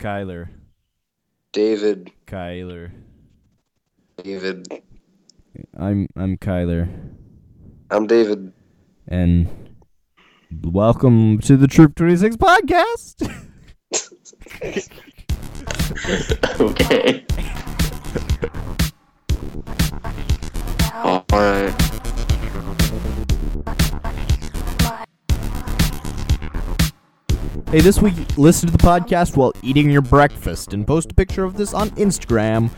Kyler. 0.00 0.48
David. 1.52 2.10
Kyler. 2.26 2.90
David. 4.24 4.66
I'm 5.78 6.08
I'm 6.16 6.38
Kyler. 6.38 6.88
I'm 7.90 8.06
David. 8.06 8.50
And 9.08 9.46
welcome 10.62 11.38
to 11.40 11.58
the 11.58 11.68
Troop 11.68 11.96
26 11.96 12.36
podcast. 12.36 13.28
okay. 16.60 17.26
Hey, 27.70 27.80
this 27.80 28.02
week, 28.02 28.16
listen 28.36 28.68
to 28.68 28.76
the 28.76 28.82
podcast 28.82 29.36
while 29.36 29.52
eating 29.62 29.88
your 29.90 30.02
breakfast 30.02 30.72
and 30.72 30.84
post 30.84 31.12
a 31.12 31.14
picture 31.14 31.44
of 31.44 31.56
this 31.56 31.72
on 31.72 31.90
Instagram 31.90 32.68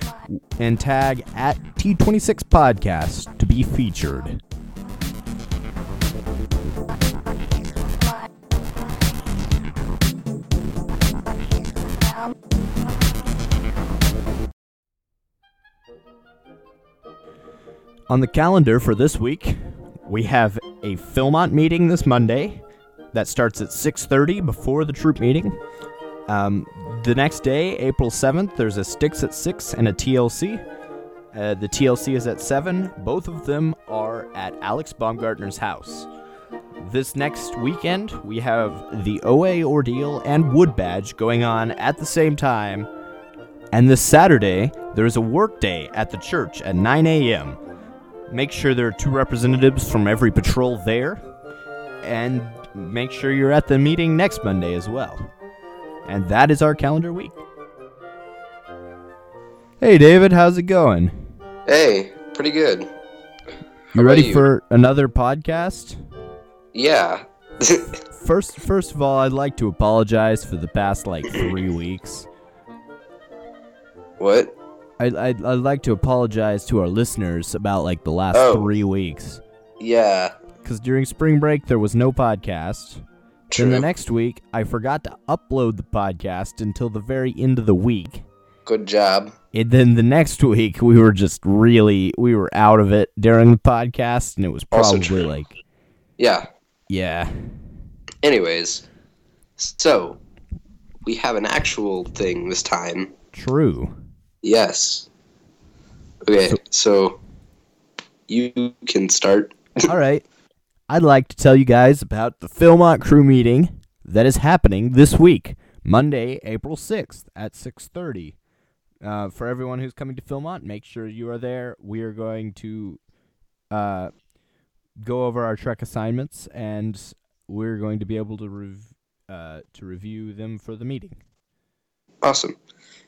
and 0.61 0.79
tag 0.79 1.25
at 1.35 1.57
T26 1.77 2.43
Podcast 2.43 3.39
to 3.39 3.47
be 3.47 3.63
featured. 3.63 4.43
On 18.11 18.21
the 18.21 18.27
calendar 18.27 18.79
for 18.79 18.95
this 18.95 19.19
week, 19.19 19.57
we 20.07 20.25
have 20.25 20.59
a 20.83 20.97
Philmont 20.97 21.53
meeting 21.53 21.89
this 21.89 22.05
Monday 22.05 22.61
that 23.13 23.29
starts 23.29 23.61
at 23.61 23.73
6:30 23.73 24.41
before 24.45 24.85
the 24.85 24.93
troop 24.93 25.21
meeting. 25.21 25.57
Um, 26.29 26.67
the 27.05 27.15
next 27.15 27.41
day, 27.43 27.77
April 27.79 28.11
7th, 28.11 28.57
there's 28.57 28.77
a 28.77 28.85
Sticks 28.85 29.25
at 29.25 29.35
6 29.35 29.75
and 29.75 29.89
a 29.89 29.93
TLC. 29.93 30.61
Uh, 31.35 31.55
the 31.55 31.69
TLC 31.69 32.15
is 32.15 32.27
at 32.27 32.41
7. 32.41 32.93
Both 32.99 33.27
of 33.27 33.47
them 33.47 33.75
are 33.89 34.33
at 34.35 34.55
Alex 34.61 34.93
Baumgartner's 34.93 35.57
house. 35.57 36.07
This 36.91 37.17
next 37.17 37.57
weekend, 37.59 38.11
we 38.25 38.39
have 38.41 39.05
the 39.05 39.21
OA 39.23 39.63
Ordeal 39.63 40.21
and 40.25 40.53
Wood 40.53 40.77
Badge 40.77 41.17
going 41.17 41.43
on 41.43 41.71
at 41.73 41.97
the 41.97 42.07
same 42.07 42.37
time. 42.37 42.87
And 43.73 43.89
this 43.89 44.03
Saturday, 44.03 44.71
there 44.95 45.07
is 45.07 45.17
a 45.17 45.21
work 45.21 45.59
day 45.59 45.89
at 45.95 46.11
the 46.11 46.19
church 46.19 46.61
at 46.63 46.77
9 46.77 47.07
a.m. 47.07 47.57
Make 48.31 48.53
sure 48.53 48.75
there 48.75 48.87
are 48.87 48.93
two 48.93 49.11
representatives 49.11 49.91
from 49.91 50.07
every 50.07 50.31
patrol 50.31 50.79
there. 50.85 51.21
And 52.05 52.43
make 52.75 53.11
sure 53.13 53.33
you're 53.33 53.53
at 53.53 53.67
the 53.69 53.79
meeting 53.79 54.17
next 54.17 54.43
Monday 54.45 54.75
as 54.75 54.89
well. 54.89 55.31
And 56.09 56.29
that 56.29 56.51
is 56.51 56.63
our 56.63 56.75
calendar 56.75 57.13
week. 57.13 57.31
Hey, 59.81 59.99
David, 59.99 60.33
how's 60.33 60.59
it 60.59 60.63
going? 60.65 61.11
Hey, 61.67 62.13
pretty 62.35 62.51
good. 62.51 62.89
You 63.95 64.03
ready 64.03 64.23
you? 64.25 64.33
for 64.33 64.63
another 64.71 65.09
podcast? 65.09 65.97
Yeah. 66.73 67.25
First, 68.27 68.57
first 68.61 68.93
of 68.95 69.03
all, 69.03 69.19
I'd 69.19 69.33
like 69.33 69.57
to 69.57 69.67
apologize 69.67 70.45
for 70.45 70.55
the 70.57 70.69
past 70.69 71.09
like 71.09 71.27
three 71.27 71.69
weeks. 71.77 72.29
what? 74.19 74.57
I'd, 75.01 75.17
I'd, 75.17 75.45
I'd 75.45 75.59
like 75.59 75.83
to 75.83 75.93
apologize 75.93 76.65
to 76.67 76.81
our 76.81 76.87
listeners 76.87 77.57
about 77.57 77.83
like 77.83 78.05
the 78.05 78.13
last 78.13 78.37
Oh. 78.37 78.55
three 78.55 78.85
weeks. 78.85 79.41
Yeah. 79.81 80.35
Because 80.63 80.81
during 80.81 81.05
spring 81.05 81.41
break, 81.41 81.67
there 81.67 81.79
was 81.79 81.95
no 81.95 82.13
podcast. 82.13 83.03
True. 83.51 83.67
Then 83.67 83.73
the 83.73 83.81
next 83.81 84.11
week, 84.11 84.43
I 84.53 84.65
forgot 84.65 85.05
to 85.05 85.17
upload 85.29 85.77
the 85.77 85.83
podcast 85.83 86.61
until 86.61 86.89
the 86.89 87.01
very 87.01 87.35
end 87.37 87.59
of 87.59 87.67
the 87.67 87.75
week. 87.75 88.23
Good 88.65 88.87
job. 88.87 89.33
And 89.53 89.71
then 89.71 89.95
the 89.95 90.03
next 90.03 90.43
week, 90.43 90.81
we 90.81 90.99
were 90.99 91.13
just 91.13 91.41
really, 91.45 92.15
we 92.17 92.35
were 92.35 92.49
out 92.55 92.81
of 92.81 92.93
it 92.93 93.11
during 93.19 93.51
the 93.51 93.59
podcast, 93.59 94.37
and 94.37 94.45
it 94.47 94.49
was 94.49 94.65
Also 94.73 94.93
probably 94.93 95.07
true. 95.07 95.23
like, 95.25 95.47
Yeah. 96.17 96.47
yeah. 96.89 97.29
Anyways, 98.23 98.89
so 99.57 100.17
we 101.05 101.15
have 101.17 101.37
an 101.37 101.45
actual 101.45 102.05
thing 102.05 102.49
this 102.49 102.63
time. 102.63 103.13
True. 103.33 103.93
Yes. 104.43 105.11
Okay, 106.29 106.49
So- 106.51 106.57
so 106.71 107.21
you 108.29 108.73
can 108.87 109.09
start. 109.09 109.53
All 109.91 109.97
right. 109.99 110.25
I'd 110.93 111.03
like 111.03 111.29
to 111.29 111.37
tell 111.37 111.57
you 111.57 111.65
guys 111.65 112.03
about 112.03 112.41
the 112.41 112.51
Philmont 112.51 113.01
crew 113.01 113.25
meeting 113.25 113.81
that 114.05 114.27
is 114.27 114.37
happening 114.37 114.93
this 114.93 115.19
week, 115.19 115.55
Monday, 115.83 116.39
April 116.43 116.77
6th 116.77 117.25
at 117.35 117.55
6:30. 117.55 118.35
Uh, 119.03 119.31
for 119.31 119.47
everyone 119.47 119.79
who's 119.79 119.95
coming 119.95 120.17
to 120.17 120.21
Philmont, 120.21 120.65
make 120.65 120.85
sure 120.85 121.09
you 121.09 121.31
are 121.31 121.39
there. 121.39 121.79
We 121.81 122.03
are 122.03 122.13
going 122.13 122.53
to 122.65 123.01
uh, 123.71 124.11
go 125.03 125.25
over 125.25 125.47
our 125.47 125.57
trek 125.57 125.81
assignments, 125.81 126.47
and 126.49 127.01
we're 127.49 127.79
going 127.79 127.99
to 128.01 128.05
be 128.05 128.19
able 128.19 128.37
to 128.37 128.51
rev- 128.51 128.95
uh, 129.31 129.61
to 129.73 129.87
review 129.87 130.35
them 130.35 130.59
for 130.59 130.77
the 130.77 130.85
meeting. 130.85 131.17
Awesome. 132.23 132.59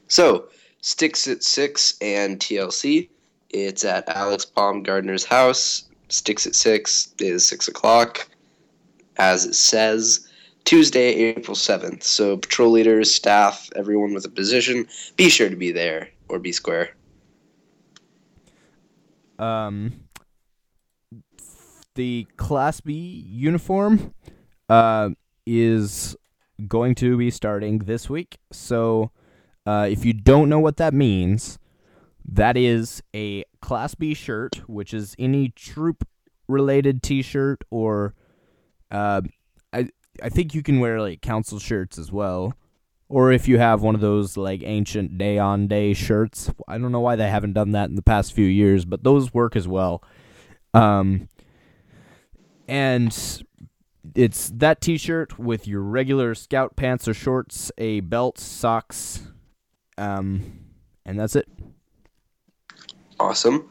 So, 0.09 0.49
Sticks 0.81 1.29
at 1.29 1.43
6 1.43 1.99
and 2.01 2.41
TLC. 2.41 3.11
It's 3.51 3.85
at 3.85 4.09
Alex 4.09 4.47
Baumgartner's 4.47 5.25
house. 5.27 5.85
Sticks 6.09 6.47
at 6.47 6.55
6 6.55 7.15
is 7.19 7.47
6 7.47 7.69
o'clock, 7.69 8.29
as 9.17 9.47
it 9.47 9.55
says. 9.55 10.29
Tuesday, 10.65 11.15
April 11.15 11.57
7th. 11.57 12.03
So, 12.03 12.37
patrol 12.39 12.71
leaders, 12.71 13.15
staff, 13.15 13.69
everyone 13.77 14.15
with 14.15 14.25
a 14.25 14.31
position, 14.31 14.87
be 15.17 15.29
sure 15.29 15.51
to 15.51 15.57
be 15.57 15.73
there 15.73 16.09
or 16.29 16.39
be 16.39 16.53
square. 16.53 16.91
um, 19.39 19.93
the 21.95 22.27
Class 22.37 22.81
B 22.81 23.25
uniform 23.29 24.15
uh, 24.69 25.11
is 25.47 26.17
going 26.69 26.95
to 26.97 27.17
be 27.17 27.31
starting 27.31 27.81
this 27.81 28.09
week. 28.09 28.39
So, 28.53 29.11
uh, 29.67 29.89
if 29.91 30.05
you 30.05 30.13
don't 30.13 30.49
know 30.49 30.61
what 30.61 30.77
that 30.77 30.95
means, 30.95 31.59
that 32.27 32.57
is 32.57 33.03
a 33.15 33.45
Class 33.61 33.95
B 33.95 34.15
shirt, 34.15 34.63
which 34.67 34.95
is 34.95 35.15
any 35.19 35.51
troop 35.51 36.07
related 36.49 37.03
t 37.03 37.23
shirt, 37.23 37.63
or 37.71 38.15
uh, 38.91 39.23
I, 39.73 39.89
I 40.23 40.29
think 40.29 40.55
you 40.55 40.63
can 40.63 40.81
wear 40.81 41.01
like 41.01 41.21
council 41.21 41.59
shirts 41.59 41.99
as 41.99 42.11
well. 42.13 42.55
Or 43.09 43.31
if 43.31 43.47
you 43.47 43.59
have 43.59 43.83
one 43.83 43.95
of 43.95 44.01
those 44.01 44.37
like 44.37 44.63
ancient 44.63 45.19
day 45.19 45.39
on 45.39 45.69
day 45.69 45.93
shirts, 45.93 46.51
I 46.67 46.79
don't 46.79 46.91
know 46.91 47.01
why 47.01 47.17
they 47.17 47.29
haven't 47.29 47.53
done 47.53 47.73
that 47.73 47.89
in 47.89 47.97
the 47.97 48.03
past 48.03 48.33
few 48.33 48.47
years, 48.47 48.85
but 48.85 49.05
those 49.05 49.33
work 49.33 49.57
as 49.57 49.69
well. 49.69 50.03
Um, 50.73 51.29
and 52.67 53.15
it's 54.15 54.51
that 54.55 54.81
t-shirt 54.81 55.39
with 55.39 55.69
your 55.69 55.83
regular 55.83 56.35
scout 56.35 56.77
pants 56.77 57.07
or 57.07 57.15
shorts, 57.15 57.71
a 57.79 58.01
belt, 58.01 58.39
socks, 58.39 59.23
um, 59.99 60.61
and 61.05 61.21
that's 61.21 61.37
it. 61.37 61.49
Awesome. 63.21 63.69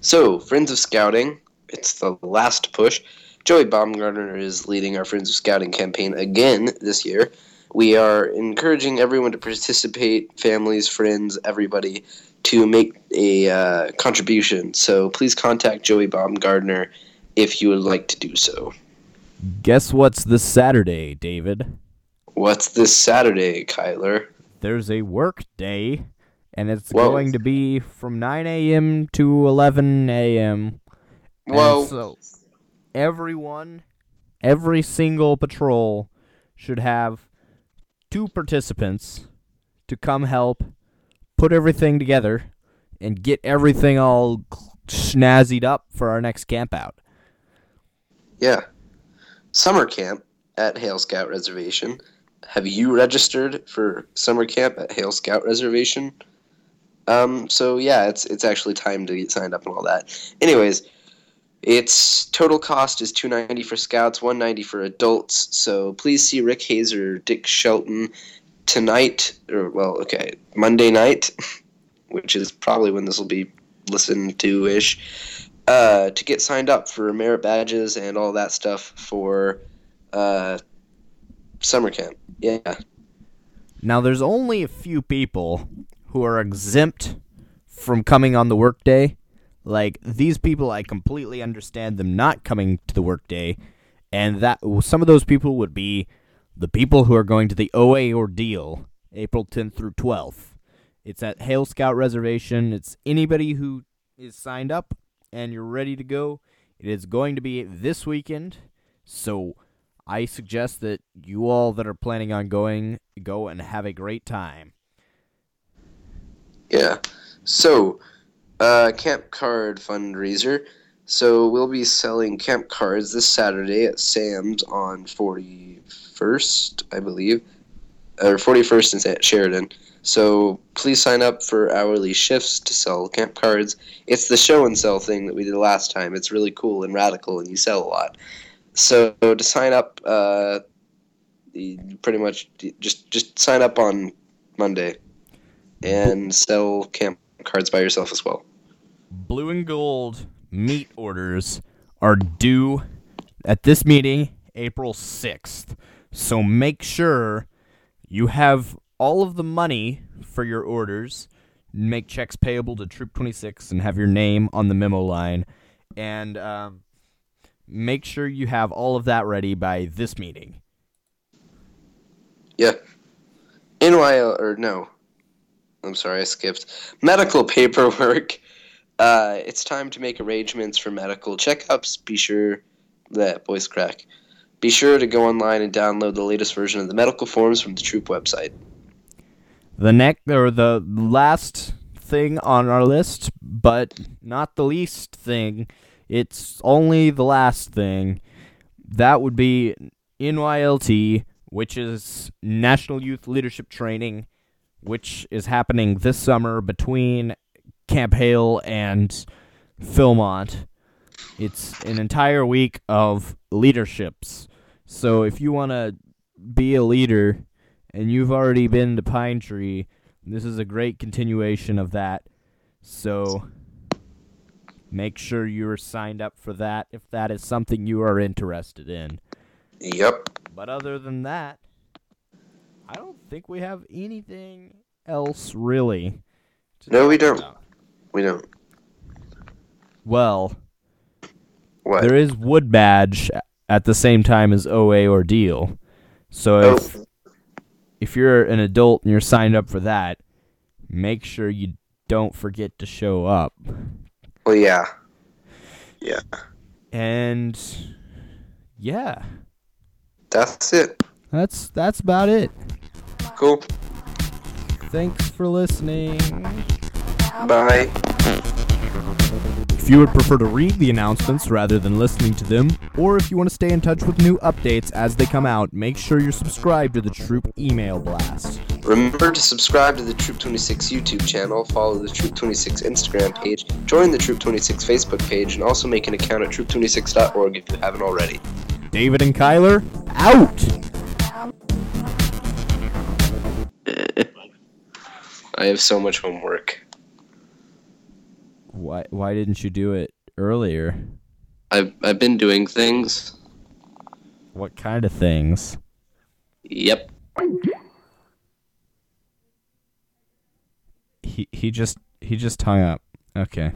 So, 0.00 0.38
Friends 0.38 0.70
of 0.70 0.78
Scouting, 0.78 1.40
it's 1.68 2.00
the 2.00 2.16
last 2.22 2.72
push. 2.72 3.00
Joey 3.44 3.64
Baumgartner 3.64 4.36
is 4.36 4.68
leading 4.68 4.96
our 4.96 5.04
Friends 5.04 5.28
of 5.28 5.36
Scouting 5.36 5.72
campaign 5.72 6.14
again 6.14 6.70
this 6.80 7.04
year. 7.04 7.30
We 7.74 7.96
are 7.96 8.26
encouraging 8.26 9.00
everyone 9.00 9.32
to 9.32 9.38
participate, 9.38 10.38
families, 10.38 10.88
friends, 10.88 11.38
everybody, 11.44 12.04
to 12.44 12.66
make 12.66 12.94
a 13.12 13.50
uh, 13.50 13.92
contribution. 13.98 14.74
So 14.74 15.10
please 15.10 15.34
contact 15.34 15.82
Joey 15.82 16.06
Baumgartner 16.06 16.90
if 17.36 17.60
you 17.60 17.70
would 17.70 17.80
like 17.80 18.08
to 18.08 18.18
do 18.18 18.36
so. 18.36 18.72
Guess 19.62 19.92
what's 19.92 20.24
this 20.24 20.42
Saturday, 20.42 21.14
David? 21.14 21.78
What's 22.34 22.70
this 22.70 22.94
Saturday, 22.94 23.64
Kyler? 23.64 24.26
There's 24.60 24.90
a 24.90 25.02
work 25.02 25.44
day, 25.56 26.04
and 26.54 26.70
it's 26.70 26.90
Whoa. 26.90 27.10
going 27.10 27.32
to 27.32 27.38
be 27.38 27.80
from 27.80 28.18
9 28.18 28.46
a.m. 28.46 29.08
to 29.12 29.46
11 29.48 30.08
a.m. 30.08 30.80
Well, 31.46 31.84
so 31.84 32.18
everyone, 32.94 33.82
every 34.42 34.82
single 34.82 35.36
patrol 35.36 36.10
should 36.54 36.78
have 36.78 37.26
two 38.10 38.28
participants 38.28 39.26
to 39.88 39.96
come 39.96 40.24
help 40.24 40.64
put 41.36 41.52
everything 41.52 41.98
together 41.98 42.52
and 43.00 43.22
get 43.22 43.40
everything 43.44 43.98
all 43.98 44.44
snazzied 44.86 45.64
up 45.64 45.86
for 45.94 46.10
our 46.10 46.20
next 46.20 46.44
camp 46.44 46.72
out. 46.72 47.00
yeah. 48.38 48.60
Summer 49.52 49.86
camp 49.86 50.24
at 50.56 50.76
Hale 50.78 50.98
Scout 50.98 51.28
Reservation. 51.28 51.98
Have 52.48 52.66
you 52.66 52.94
registered 52.94 53.68
for 53.68 54.08
summer 54.14 54.44
camp 54.46 54.78
at 54.78 54.90
Hale 54.90 55.12
Scout 55.12 55.44
Reservation? 55.44 56.12
Um, 57.06 57.48
so 57.48 57.78
yeah, 57.78 58.08
it's 58.08 58.24
it's 58.26 58.44
actually 58.44 58.74
time 58.74 59.06
to 59.06 59.16
get 59.16 59.30
signed 59.30 59.54
up 59.54 59.66
and 59.66 59.74
all 59.74 59.82
that. 59.82 60.34
Anyways, 60.40 60.82
its 61.62 62.26
total 62.26 62.58
cost 62.58 63.00
is 63.00 63.12
two 63.12 63.28
ninety 63.28 63.62
for 63.62 63.76
scouts, 63.76 64.22
one 64.22 64.38
ninety 64.38 64.62
for 64.62 64.82
adults. 64.82 65.48
So 65.56 65.92
please 65.94 66.26
see 66.26 66.40
Rick 66.40 66.62
Hazer, 66.62 67.18
Dick 67.18 67.46
Shelton 67.46 68.10
tonight, 68.66 69.38
or 69.50 69.70
well, 69.70 69.98
okay, 70.02 70.32
Monday 70.56 70.90
night, 70.90 71.30
which 72.08 72.36
is 72.36 72.50
probably 72.50 72.90
when 72.90 73.04
this 73.04 73.18
will 73.18 73.26
be 73.26 73.50
listened 73.90 74.38
to 74.38 74.66
ish, 74.66 75.50
uh, 75.68 76.10
to 76.10 76.24
get 76.24 76.40
signed 76.40 76.70
up 76.70 76.88
for 76.88 77.12
merit 77.12 77.42
badges 77.42 77.96
and 77.96 78.16
all 78.16 78.32
that 78.32 78.52
stuff 78.52 78.92
for 78.96 79.58
uh, 80.12 80.58
summer 81.60 81.90
camp. 81.90 82.16
Yeah. 82.38 82.74
Now, 83.82 84.00
there's 84.00 84.22
only 84.22 84.62
a 84.62 84.68
few 84.68 85.02
people 85.02 85.68
who 86.14 86.22
are 86.22 86.40
exempt 86.40 87.16
from 87.66 88.04
coming 88.04 88.36
on 88.36 88.48
the 88.48 88.54
workday. 88.54 89.16
Like 89.64 89.98
these 90.00 90.38
people, 90.38 90.70
I 90.70 90.84
completely 90.84 91.42
understand 91.42 91.98
them 91.98 92.14
not 92.14 92.44
coming 92.44 92.78
to 92.86 92.94
the 92.94 93.02
workday, 93.02 93.58
and 94.12 94.40
that 94.40 94.60
some 94.80 95.00
of 95.00 95.08
those 95.08 95.24
people 95.24 95.56
would 95.56 95.74
be 95.74 96.06
the 96.56 96.68
people 96.68 97.06
who 97.06 97.16
are 97.16 97.24
going 97.24 97.48
to 97.48 97.54
the 97.56 97.68
OA 97.74 98.12
ordeal, 98.12 98.86
April 99.12 99.44
10th 99.44 99.74
through 99.74 99.90
12th. 99.90 100.54
It's 101.04 101.20
at 101.20 101.42
Hale 101.42 101.64
Scout 101.64 101.96
Reservation. 101.96 102.72
It's 102.72 102.96
anybody 103.04 103.54
who 103.54 103.82
is 104.16 104.36
signed 104.36 104.70
up 104.70 104.96
and 105.32 105.52
you're 105.52 105.64
ready 105.64 105.96
to 105.96 106.04
go. 106.04 106.40
It 106.78 106.88
is 106.88 107.06
going 107.06 107.34
to 107.34 107.40
be 107.40 107.64
this 107.64 108.06
weekend, 108.06 108.58
so 109.04 109.56
I 110.06 110.26
suggest 110.26 110.80
that 110.82 111.00
you 111.24 111.50
all 111.50 111.72
that 111.72 111.88
are 111.88 111.94
planning 111.94 112.32
on 112.32 112.48
going 112.48 113.00
go 113.20 113.48
and 113.48 113.60
have 113.60 113.84
a 113.84 113.92
great 113.92 114.24
time. 114.24 114.73
Yeah. 116.74 116.96
So, 117.44 118.00
uh, 118.58 118.90
camp 118.96 119.30
card 119.30 119.78
fundraiser. 119.78 120.66
So 121.06 121.46
we'll 121.48 121.68
be 121.68 121.84
selling 121.84 122.36
camp 122.36 122.68
cards 122.68 123.12
this 123.12 123.28
Saturday 123.28 123.84
at 123.84 124.00
Sam's 124.00 124.64
on 124.64 125.04
41st, 125.04 126.82
I 126.92 126.98
believe, 126.98 127.42
or 128.20 128.36
41st 128.36 129.06
in 129.06 129.22
Sheridan. 129.22 129.68
So 130.02 130.58
please 130.74 131.00
sign 131.00 131.22
up 131.22 131.44
for 131.44 131.72
hourly 131.72 132.12
shifts 132.12 132.58
to 132.60 132.74
sell 132.74 133.08
camp 133.08 133.34
cards. 133.34 133.76
It's 134.08 134.26
the 134.26 134.36
show 134.36 134.66
and 134.66 134.76
sell 134.76 134.98
thing 134.98 135.26
that 135.26 135.34
we 135.34 135.44
did 135.44 135.54
last 135.54 135.92
time. 135.92 136.16
It's 136.16 136.32
really 136.32 136.50
cool 136.50 136.82
and 136.82 136.92
radical, 136.92 137.38
and 137.38 137.48
you 137.48 137.56
sell 137.56 137.84
a 137.84 137.86
lot. 137.86 138.16
So 138.72 139.12
to 139.20 139.44
sign 139.44 139.72
up, 139.72 140.00
uh, 140.04 140.60
pretty 142.02 142.18
much 142.18 142.50
just 142.80 143.10
just 143.10 143.38
sign 143.38 143.62
up 143.62 143.78
on 143.78 144.10
Monday 144.58 144.96
and 145.84 146.34
sell 146.34 146.84
camp 146.84 147.18
cards 147.44 147.70
by 147.70 147.80
yourself 147.80 148.10
as 148.10 148.24
well. 148.24 148.44
Blue 149.10 149.50
and 149.50 149.66
gold 149.66 150.26
meat 150.50 150.88
orders 150.96 151.60
are 152.00 152.16
due 152.16 152.82
at 153.44 153.62
this 153.62 153.84
meeting 153.84 154.30
April 154.54 154.92
6th. 154.92 155.76
So 156.10 156.42
make 156.42 156.82
sure 156.82 157.46
you 158.08 158.28
have 158.28 158.76
all 158.98 159.22
of 159.22 159.36
the 159.36 159.44
money 159.44 160.02
for 160.22 160.44
your 160.44 160.62
orders. 160.62 161.28
Make 161.72 162.06
checks 162.08 162.36
payable 162.36 162.76
to 162.76 162.86
Troop 162.86 163.12
26 163.14 163.72
and 163.72 163.82
have 163.82 163.98
your 163.98 164.06
name 164.06 164.48
on 164.52 164.68
the 164.68 164.74
memo 164.74 165.02
line. 165.02 165.44
And 165.96 166.38
um, 166.38 166.80
make 167.66 168.04
sure 168.04 168.26
you 168.26 168.46
have 168.46 168.72
all 168.72 168.96
of 168.96 169.04
that 169.04 169.26
ready 169.26 169.54
by 169.54 169.90
this 169.92 170.18
meeting. 170.18 170.60
Yeah. 172.56 172.74
NYL, 173.80 174.40
or 174.40 174.56
no. 174.56 174.88
I'm 175.84 175.94
sorry, 175.94 176.20
I 176.20 176.24
skipped. 176.24 176.66
Medical 177.02 177.44
paperwork. 177.44 178.40
Uh, 178.98 179.38
it's 179.44 179.64
time 179.64 179.90
to 179.90 180.00
make 180.00 180.20
arrangements 180.20 180.78
for 180.78 180.90
medical 180.90 181.36
checkups. 181.36 182.04
Be 182.04 182.16
sure 182.16 182.62
that 183.10 183.44
voice 183.44 183.66
crack. 183.66 184.06
Be 184.60 184.70
sure 184.70 184.98
to 184.98 185.06
go 185.06 185.26
online 185.26 185.62
and 185.62 185.72
download 185.72 186.14
the 186.14 186.22
latest 186.22 186.54
version 186.54 186.80
of 186.80 186.88
the 186.88 186.94
medical 186.94 187.26
forms 187.26 187.60
from 187.60 187.74
the 187.74 187.82
Troop 187.82 188.06
website. 188.06 188.52
The 189.76 189.92
next 189.92 190.30
or 190.30 190.50
the 190.50 190.82
last 190.86 191.74
thing 191.96 192.38
on 192.38 192.68
our 192.68 192.84
list, 192.84 193.30
but 193.42 193.98
not 194.22 194.54
the 194.54 194.64
least 194.64 195.16
thing, 195.16 195.66
it's 196.08 196.60
only 196.62 197.10
the 197.10 197.24
last 197.24 197.70
thing. 197.70 198.20
That 198.86 199.20
would 199.20 199.34
be 199.34 199.74
NYLT, 200.20 201.24
which 201.46 201.76
is 201.76 202.30
National 202.42 203.02
Youth 203.02 203.26
Leadership 203.26 203.68
Training, 203.68 204.26
which 204.84 205.26
is 205.30 205.46
happening 205.46 205.96
this 205.96 206.18
summer 206.18 206.60
between 206.60 207.34
Camp 207.88 208.14
Hale 208.14 208.60
and 208.64 209.24
Philmont. 209.82 210.66
It's 211.38 211.80
an 211.82 211.98
entire 211.98 212.44
week 212.46 212.80
of 212.88 213.36
leaderships. 213.50 214.46
So 214.86 215.22
if 215.22 215.40
you 215.40 215.52
want 215.52 215.72
to 215.72 215.96
be 216.54 216.74
a 216.74 216.82
leader 216.82 217.44
and 217.92 218.10
you've 218.10 218.32
already 218.32 218.68
been 218.68 218.96
to 218.96 219.02
Pine 219.02 219.40
Tree, 219.40 219.86
this 220.26 220.44
is 220.44 220.58
a 220.58 220.64
great 220.64 220.98
continuation 220.98 221.78
of 221.78 221.90
that. 221.92 222.22
So 222.80 223.48
make 224.90 225.18
sure 225.18 225.46
you're 225.46 225.76
signed 225.76 226.22
up 226.22 226.38
for 226.38 226.52
that 226.52 226.86
if 226.92 227.10
that 227.10 227.30
is 227.30 227.44
something 227.44 227.86
you 227.86 228.02
are 228.02 228.20
interested 228.20 228.88
in. 228.88 229.18
Yep. 229.80 230.30
But 230.54 230.68
other 230.68 230.98
than 230.98 231.22
that, 231.22 231.58
I 232.88 232.94
don't 232.94 233.16
think 233.30 233.48
we 233.48 233.60
have 233.60 233.84
anything 233.90 234.74
else 235.06 235.54
really. 235.54 236.22
No, 236.88 237.08
we 237.08 237.16
don't. 237.16 237.38
About. 237.38 237.62
We 238.12 238.22
don't. 238.22 238.44
Well, 240.04 240.54
what? 241.82 242.02
there 242.02 242.14
is 242.14 242.36
Wood 242.36 242.70
Badge 242.70 243.30
at 243.68 243.84
the 243.84 243.94
same 243.94 244.22
time 244.22 244.52
as 244.52 244.66
OA 244.66 245.06
Ordeal. 245.06 245.78
So 246.30 246.60
oh. 246.60 246.74
if 246.74 246.96
if 248.00 248.16
you're 248.16 248.44
an 248.44 248.60
adult 248.60 249.02
and 249.02 249.10
you're 249.10 249.20
signed 249.20 249.56
up 249.56 249.70
for 249.70 249.80
that, 249.80 250.18
make 250.88 251.24
sure 251.24 251.48
you 251.48 251.74
don't 252.08 252.34
forget 252.34 252.78
to 252.78 252.86
show 252.86 253.24
up. 253.24 253.54
Well, 254.44 254.54
yeah. 254.54 254.84
Yeah. 256.00 256.20
And 256.92 257.58
yeah. 258.78 259.22
That's 260.30 260.72
it. 260.72 261.02
That's 261.34 261.68
that's 261.70 261.98
about 261.98 262.28
it. 262.28 262.52
Cool. 263.36 263.60
Thanks 264.90 265.30
for 265.30 265.48
listening. 265.48 266.16
Bye. 267.48 267.90
If 269.70 269.90
you 269.90 269.98
would 269.98 270.10
prefer 270.10 270.38
to 270.38 270.44
read 270.44 270.74
the 270.74 270.90
announcements 270.90 271.50
rather 271.50 271.80
than 271.80 271.98
listening 271.98 272.34
to 272.34 272.44
them, 272.44 272.70
or 272.96 273.16
if 273.16 273.32
you 273.32 273.36
want 273.36 273.48
to 273.48 273.54
stay 273.54 273.70
in 273.72 273.80
touch 273.80 274.04
with 274.04 274.22
new 274.22 274.38
updates 274.38 274.92
as 274.92 275.16
they 275.16 275.26
come 275.26 275.44
out, 275.44 275.72
make 275.72 275.96
sure 275.96 276.20
you're 276.20 276.30
subscribed 276.30 276.94
to 276.94 277.00
the 277.00 277.10
Troop 277.10 277.52
email 277.58 277.98
blast. 277.98 278.60
Remember 278.84 279.32
to 279.32 279.40
subscribe 279.40 279.96
to 279.96 280.04
the 280.04 280.14
Troop 280.14 280.38
26 280.38 280.90
YouTube 280.90 281.26
channel, 281.26 281.64
follow 281.64 281.98
the 281.98 282.08
Troop 282.08 282.36
26 282.36 282.82
Instagram 282.82 283.34
page, 283.42 283.66
join 283.86 284.12
the 284.12 284.18
Troop 284.18 284.38
26 284.38 284.84
Facebook 284.84 285.28
page, 285.28 285.56
and 285.56 285.64
also 285.64 285.88
make 285.88 286.06
an 286.06 286.14
account 286.14 286.44
at 286.44 286.50
troop26.org 286.50 287.56
if 287.56 287.68
you 287.72 287.78
haven't 287.78 288.02
already. 288.02 288.40
David 288.92 289.20
and 289.20 289.34
Kyler, 289.34 289.84
out! 290.14 290.93
I 295.56 295.66
have 295.66 295.80
so 295.80 296.00
much 296.00 296.20
homework. 296.20 296.84
Why 298.68 299.04
why 299.10 299.34
didn't 299.34 299.62
you 299.62 299.70
do 299.70 299.92
it 299.92 300.12
earlier? 300.36 300.96
I've 301.70 301.92
I've 302.02 302.18
been 302.18 302.36
doing 302.36 302.66
things. 302.66 303.36
What 304.52 304.76
kind 304.76 305.04
of 305.04 305.12
things? 305.12 305.76
Yep. 306.64 307.10
He 311.22 311.48
he 311.52 311.70
just 311.70 311.98
he 312.20 312.36
just 312.36 312.60
hung 312.62 312.80
up. 312.80 313.02
Okay. 313.36 313.72